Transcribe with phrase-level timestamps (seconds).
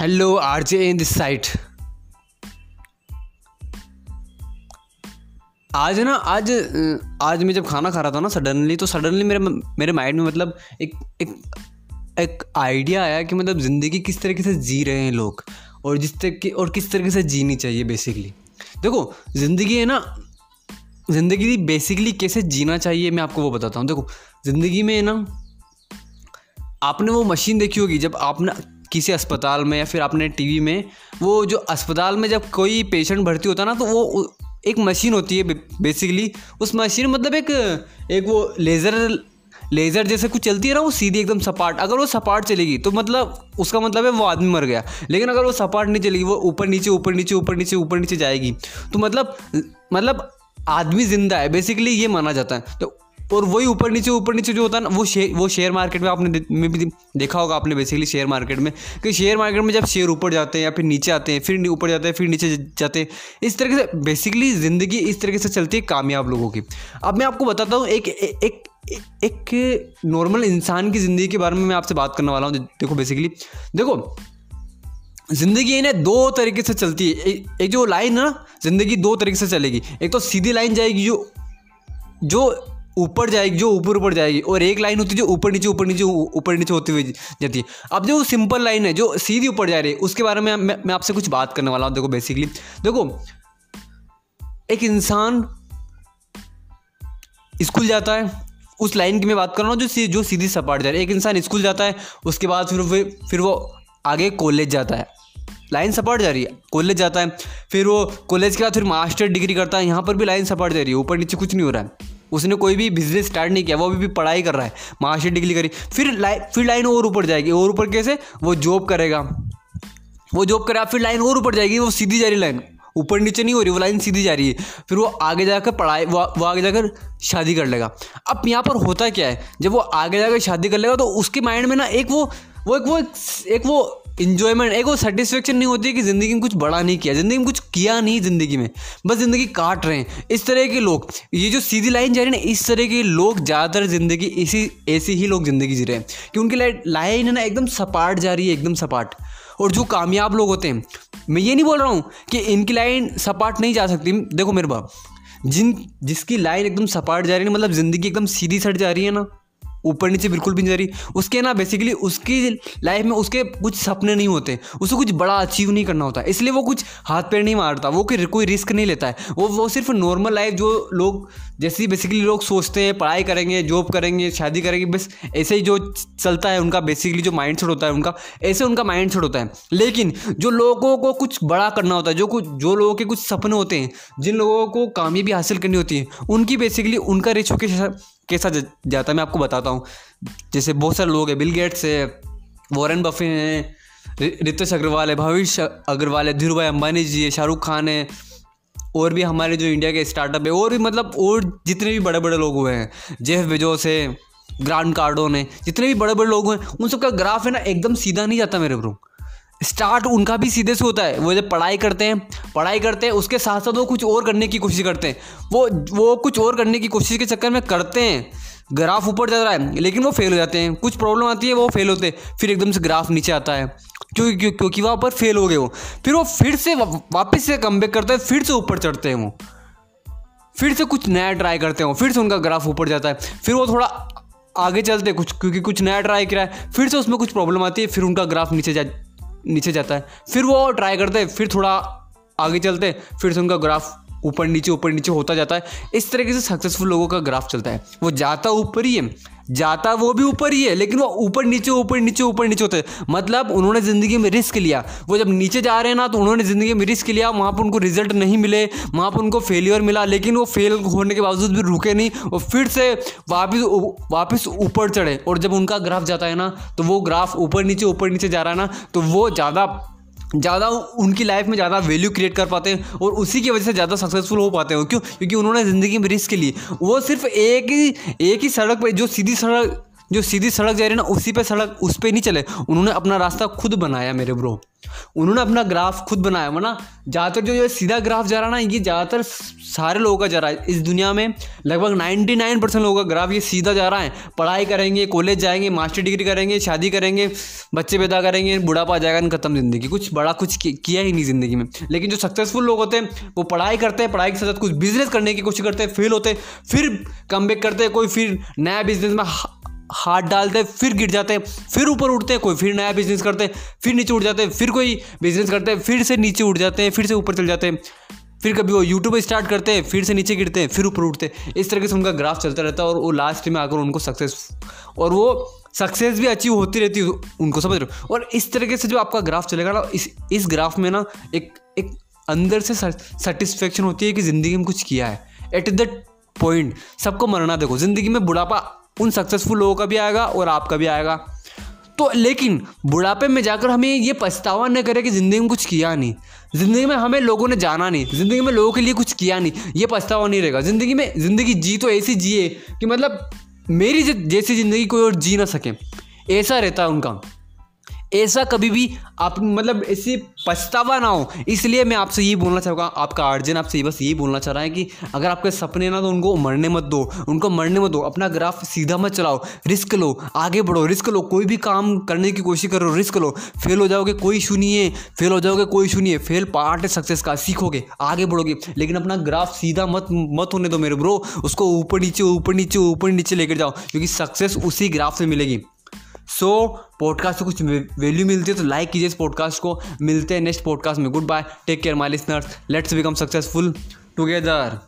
[0.00, 1.46] Hello RJ in this site
[5.70, 6.50] आज ना, आज
[7.22, 9.38] आज मैं जब खाना खा रहा था ना सडनली तो सडनली मेरे
[9.78, 11.34] मेरे माइंड में मतलब एक एक
[12.18, 15.44] एक आइडिया आया कि मतलब ज़िंदगी किस तरीके से जी रहे हैं लोग
[15.84, 18.32] और जिस तरीके, और किस तरीके से जीनी चाहिए बेसिकली
[18.82, 20.00] देखो, ज़िंदगी है ना,
[21.10, 24.08] ज़िंदगी बेसिकली कैसे जीना चाहिए मैं आपको वो बताता हूँ। देखो,
[24.46, 25.12] ज़िंदगी में ना,
[26.82, 30.84] आपने वो मशीन देखी होगी जब आपने किसी अस्पताल में या फिर आपने टीवी में,
[31.22, 35.14] वो जो अस्पताल में जब कोई पेशेंट भर्ती होता है ना तो वो एक मशीन
[35.14, 37.50] होती है बेसिकली उस मशीन मतलब एक
[38.10, 38.94] एक वो लेज़र
[39.72, 42.90] लेज़र जैसे कुछ चलती है ना, वो सीधी एकदम सपाट, अगर वो सपाट चलेगी तो
[42.90, 46.36] मतलब उसका मतलब है वो आदमी मर गया, लेकिन अगर वो सपाट नहीं चलेगी, वो
[46.44, 48.52] ऊपर नीचे ऊपर नीचे ऊपर नीचे ऊपर नीचे जाएगी
[48.92, 49.36] तो मतलब
[49.92, 52.96] मतलब आदमी ज़िंदा है बेसिकली ये माना जाता है तो
[53.32, 56.02] और वही ऊपर नीचे ऊपर नीचे जो होता है ना वो शेयर वो शेयर मार्केट
[56.02, 56.84] में आपने दे, में भी
[57.16, 58.72] देखा होगा आपने बेसिकली शेयर मार्केट में
[59.02, 61.68] कि शेयर मार्केट में जब शेयर ऊपर जाते हैं या फिर नीचे आते हैं फिर
[61.68, 63.08] ऊपर जाते हैं फिर नीचे जाते हैं
[63.42, 66.62] इस तरीके से बेसिकली ज़िंदगी इस तरीके से चलती है कामयाब लोगों की।
[67.04, 68.62] अब मैं आपको बताता हूँ एक एक
[69.24, 72.94] एक नॉर्मल इंसान की ज़िंदगी के बारे में मैं आपसे बात करने वाला हूँ। देखो
[72.94, 73.30] बेसिकली
[73.76, 74.16] देखो
[75.32, 79.36] ज़िंदगी इन्हें दो तरीके से चलती है। एक जो लाइन है ना ज़िंदगी दो तरीके
[79.36, 81.30] से चलेगी। एक तो सीधी लाइन जाएगी जो
[82.24, 85.68] जो ऊपर जाएगी जो ऊपर ऊपर जाएगी और एक लाइन होती है जो ऊपर नीचे
[85.68, 87.02] ऊपर नीचे ऊपर नीचे होती हुई
[87.42, 90.40] जाती है। अब जो सिंपल लाइन है जो सीधी ऊपर जा रही है उसके बारे
[90.40, 92.46] में मैं, मैं आपसे कुछ बात करने वाला हूँ देखो बेसिकली
[92.82, 93.08] देखो
[94.70, 95.42] एक इंसान
[97.54, 98.30] स्कूल जाता है
[98.80, 100.98] उस लाइन की मैं बात कर रहा हूँ जो सी, जो सीधी सपाट जा रही
[100.98, 103.52] है। एक इंसान स्कूल जाता है उसके बाद फिर वो फिर वो
[104.06, 105.06] आगे कॉलेज जाता है।
[105.72, 107.36] लाइन सपाट जा रही है कॉलेज जाता है
[107.70, 110.72] फिर वो कॉलेज के बाद फिर मास्टर डिग्री करता है यहाँ पर भी लाइन सपाट
[110.72, 113.52] जा रही है ऊपर नीचे कुछ नहीं हो रहा है। उसने कोई भी बिज़नेस स्टार्ट
[113.52, 116.64] नहीं किया वो अभी भी पढ़ाई कर रहा है मास्टर डिग्री करी। फिर लाइन फिर
[116.64, 118.18] लाइन और ऊपर जाएगी और ऊपर कैसे?
[118.42, 119.20] वो जॉब करेगा।
[120.34, 122.62] वो जॉब करेगा फिर लाइन और ऊपर जाएगी वो सीधी जा रही लाइन
[122.96, 124.54] ऊपर नीचे नहीं हो रही वो लाइन सीधी जा रही है।
[124.88, 126.90] फिर वो आगे जाकर पढ़ाई वो, वो आगे जाकर
[127.22, 127.90] शादी कर लेगा।
[128.28, 129.42] अब यहाँ पर होता क्या है?
[129.60, 132.30] जब वो आगे जाकर शादी कर लेगा तो उसके माइंड में ना एक वो
[132.66, 133.06] वो एक वो एक
[133.48, 137.14] एक वो इन्जॉयमेंट एक वो सेटिस्फेक्शन नहीं होती कि ज़िंदगी में कुछ बड़ा नहीं किया,
[137.14, 138.68] ज़िंदगी में कुछ किया नहीं ज़िंदगी में।
[139.06, 142.32] बस ज़िंदगी काट रहे हैं। इस तरह के लोग, ये जो सीधी लाइन जा रही
[142.32, 145.96] है ना, इस तरह के लोग ज़्यादातर ज़िंदगी इसी, ऐसी ही लोग ज़िंदगी जी रहे
[145.96, 146.56] हैं। कि उनकी
[146.86, 149.14] लाइन है ना, एकदम सपाट जा रही है, एकदम सपाट।
[149.60, 150.82] और जो कामयाब लोग होते हैं,
[151.30, 154.68] मैं ये नहीं बोल रहा हूँ कि इनकी लाइन सपाट नहीं जा सकती। देखो मेरे
[154.68, 154.90] बाप,
[155.46, 159.04] जिन, जिसकी लाइन एकदम सपाट जा रही है मतलब ज़िंदगी एकदम सीधी सट जा रही
[159.04, 159.26] है ना
[159.84, 163.74] ऊपर नीचे बिल्कुल भी नहीं जा रही। उसके ना बेसिकली उसकी लाइफ में उसके कुछ
[163.76, 167.42] सपने नहीं होते। उसे कुछ बड़ा अचीव नहीं करना होता। इसलिए वो कुछ हाथ पैर
[167.42, 171.28] नहीं मारता वो कोई रिस्क नहीं लेता है। वो वो सिर्फ़ नॉर्मल लाइफ जो लोग,
[171.60, 175.94] जैसे बेसिकली लोग सोचते हैं, पढ़ाई करेंगे जॉब करेंगे, शादी करेंगे, बस ऐसे ही जो
[176.20, 179.38] चलता है उनका बेसिकली जो माइंड सेट होता है उनका, ऐसे उनका माइंड सेट होता
[179.38, 183.04] है। लेकिन जो लोगों को कुछ बड़ा करना होता है, जो कुछ, जो लोगों के
[183.04, 187.30] कुछ सपने होते हैं, जिन लोगों को कामयाबी हासिल करनी होती है, उनकी बेसिकली उनका
[187.30, 187.56] रेशो
[188.30, 189.84] कैसा जाता है, मैं आपको बताता हूँ।
[190.52, 192.20] जैसे बहुत सारे लोग हैं बिल गेट्स है
[192.72, 193.76] वॉरेन बफे हैं
[194.20, 198.06] रितेश अग्रवाल है, भविष्य अग्रवाल है धीरू भाई अम्बानी जी है, शाहरुख खान है,
[198.96, 202.20] और भी हमारे जो इंडिया के स्टार्टअप है, और भी मतलब और जितने भी बड़े
[202.20, 202.90] बड़े लोग हुए हैं
[203.22, 204.16] जेफ बेजोस है
[204.48, 207.94] ग्रांड कार्डोन है, जितने भी बड़े बड़े लोग हैं, उन सबका ग्राफ है ना, एकदम
[207.96, 208.96] सीधा नहीं जाता मेरे ब्रो
[209.60, 212.18] स्टार्ट उनका भी सीधे से होता है। वो जब पढ़ाई करते हैं
[212.54, 215.16] पढ़ाई करते हैं उसके साथ साथ वो कुछ और करने की कोशिश करते हैं।
[215.52, 218.30] वो वो कुछ और करने की कोशिश के चक्कर में करते हैं।
[218.72, 221.54] ग्राफ ऊपर जा रहा है लेकिन वो फेल हो जाते हैं। कुछ प्रॉब्लम आती है
[221.54, 223.66] वो फेल होते हैं। फिर एकदम से ग्राफ नीचे आता है।
[224.14, 225.72] क्योंकि क्यों, क्योंकि वहाँ पर फेल हो गए वो।
[226.04, 229.16] फिर वो फिर से वापस से कम बैक करते हैं फिर से ऊपर चढ़ते हैं
[229.16, 229.36] वो।
[230.56, 233.54] फिर से कुछ नया ट्राई करते हैं फिर से उनका ग्राफ ऊपर जाता है। फिर
[233.54, 233.86] वो थोड़ा
[234.58, 237.82] आगे चलते कुछ क्योंकि कुछ नया ट्राई किया है। फिर से उसमें कुछ प्रॉब्लम आती
[237.82, 238.84] है फिर उनका ग्राफ नीचे जा
[239.46, 241.96] नीचे जाता है। फिर वो ट्राई करते फिर थोड़ा
[242.40, 245.64] आगे चलते फिर से उनका ग्राफ ऊपर नीचे ऊपर नीचे होता जाता है।
[245.94, 249.16] इस तरीके से सक्सेसफुल लोगों का ग्राफ चलता है। वो जाता ऊपर ही है।
[249.50, 252.82] जाता वो भी ऊपर ही है, लेकिन वो ऊपर नीचे ऊपर नीचे ऊपर नीचे होते
[253.10, 256.44] मतलब उन्होंने ज़िंदगी में रिस्क लिया। वो जब नीचे जा रहे हैं ना तो उन्होंने
[256.44, 258.64] ज़िंदगी में रिस्क लिया, वहाँ पर उनको रिज़ल्ट नहीं मिले,
[258.94, 262.38] वहाँ पर उनको फेलियर मिला, लेकिन वो फेल होने के बावजूद भी रुके नहीं, वो
[262.40, 262.92] फिर से
[263.30, 263.62] वापस
[264.12, 267.84] वापस ऊपर चढ़े। और जब उनका ग्राफ जाता है ना तो वो ग्राफ ऊपर नीचे
[267.86, 269.66] ऊपर नीचे जा रहा है ना तो वो ज़्यादा
[270.34, 273.72] ज़्यादा उनकी लाइफ में ज़्यादा वैल्यू क्रिएट कर पाते हैं और उसी की वजह से
[273.72, 275.00] ज़्यादा सक्सेसफुल हो पाते हैं। क्यों?
[275.00, 279.06] क्योंकि उन्होंने ज़िंदगी में रिस्क लिए वो सिर्फ़ एक ही एक ही सड़क पर जो
[279.08, 282.22] सीधी सड़क जो सीधी सड़क जा रही है ना, उसी पे सड़क, उस पर नहीं
[282.22, 284.60] चले। उन्होंने अपना रास्ता खुद बनाया मेरे ब्रो।
[285.16, 286.76] उन्होंने अपना ग्राफ खुद बनाया। वरना
[287.08, 290.38] ज़्यादातर जो ये सीधा ग्राफ जा रहा है ना, ये ज़्यादातर सारे लोगों का जा
[290.38, 291.34] रहा है। इस दुनिया में
[291.66, 295.70] लगभग 99 परसेंट लोगों का ग्राफ ये सीधा जा रहा है। पढ़ाई करेंगे, कॉलेज जाएँगे,
[295.70, 297.30] मास्टर डिग्री करेंगे, शादी करेंगे,
[297.74, 301.56] बच्चे पैदा करेंगे, बुढ़ापा आ जाएगा खत्म ज़िंदगी। कुछ बड़ा कुछ किया ही नहीं ज़िंदगी
[301.56, 304.72] में। लेकिन जो सक्सेसफुल लोग होते हैं, वो पढ़ाई करते हैं, पढ़ाई के साथ कुछ
[304.72, 306.36] बिज़नेस करने की कोशिश करते हैं फेल होते
[306.70, 309.24] फिर कम करते हैं, कोई फिर नया बिज़नेस में
[309.92, 313.50] हाथ डालते फिर गिर जाते हैं, फिर ऊपर उठते हैं, कोई फिर नया बिज़नेस करते
[313.82, 317.06] फिर नीचे उठ जाते फिर कोई बिज़नेस करते फिर से नीचे उठ जाते हैं, फिर
[317.06, 317.78] से ऊपर चल जाते हैं,
[318.42, 321.26] फिर कभी वो यूट्यूब स्टार्ट करते हैं, फिर से नीचे गिरते हैं, फिर ऊपर उठते
[321.26, 323.98] हैं। इस तरीके से उनका ग्राफ चलता रहता है और वो लास्ट में आकर उनको
[323.98, 324.48] सक्सेस
[324.98, 327.10] और वो सक्सेस भी अचीव होती रहती है,
[327.40, 328.14] उनको समझ रहे हो?
[328.14, 331.04] और इस तरीके से जो आपका ग्राफ चलेगा ना, इस इस ग्राफ में ना
[331.34, 331.90] एक एक
[332.28, 335.88] अंदर से सेटिस्फेक्शन होती है कि ज़िंदगी में कुछ किया है। एट द
[336.36, 338.58] पॉइंट सबको मरना देखो, ज़िंदगी में बुढ़ापा
[339.00, 341.16] उन सक्सेसफुल लोगों का भी आएगा और आपका भी आएगा।
[341.98, 345.94] तो लेकिन बुढ़ापे में जाकर हमें ये पछतावा न करे कि ज़िंदगी में कुछ किया
[345.94, 346.14] नहीं।
[346.56, 349.72] ज़िंदगी में हमें लोगों ने जाना नहीं। ज़िंदगी में लोगों के लिए कुछ किया नहीं।
[349.76, 352.48] ये पछतावा नहीं रहेगा। ज़िंदगी में, ज़िंदगी जी तो ऐसी जिए
[352.80, 353.30] कि मतलब
[353.70, 355.72] मेरी जैसी ज़िंदगी कोई और जी ना सके।
[356.30, 357.20] ऐसा रहता है उनका।
[358.12, 358.88] ऐसा कभी भी
[359.20, 360.16] आप मतलब ऐसे
[360.46, 364.38] पछतावा ना हो। इसलिए मैं आपसे यही बोलना चाहूँगा, आपका अर्जन आपसे बस यही बोलना
[364.38, 367.80] चाह रहा है कि अगर आपके सपने ना तो उनको मरने मत दो, उनको मरने
[367.80, 371.56] मत दो, अपना ग्राफ सीधा मत चलाओ, रिस्क लो, आगे बढ़ो, रिस्क लो, कोई भी
[371.58, 375.32] काम करने की कोशिश करो, रिस्क लो, फेल हो जाओगे, कोई इशू नहीं है, फेल
[375.32, 378.96] हो जाओगे, कोई इशू नहीं है, फेल पार्ट है सक्सेस का, सीखोगे, आगे बढ़ोगे, लेकिन
[378.96, 383.10] अपना ग्राफ सीधा मत मत होने दो मेरे ब्रो उसको ऊपर नीचे ऊपर नीचे ऊपर
[383.10, 385.60] नीचे लेकर जाओ, क्योंकि सक्सेस उसी ग्राफ से मिलेगी।
[386.40, 386.50] सो
[387.00, 390.64] पॉडकास्ट को कुछ वैल्यू मिलती है तो लाइक कीजिए इस पॉडकास्ट को। मिलते हैं नेक्स्ट
[390.64, 393.74] पॉडकास्ट में। Good bye take care my listeners let's become successful
[394.16, 394.78] together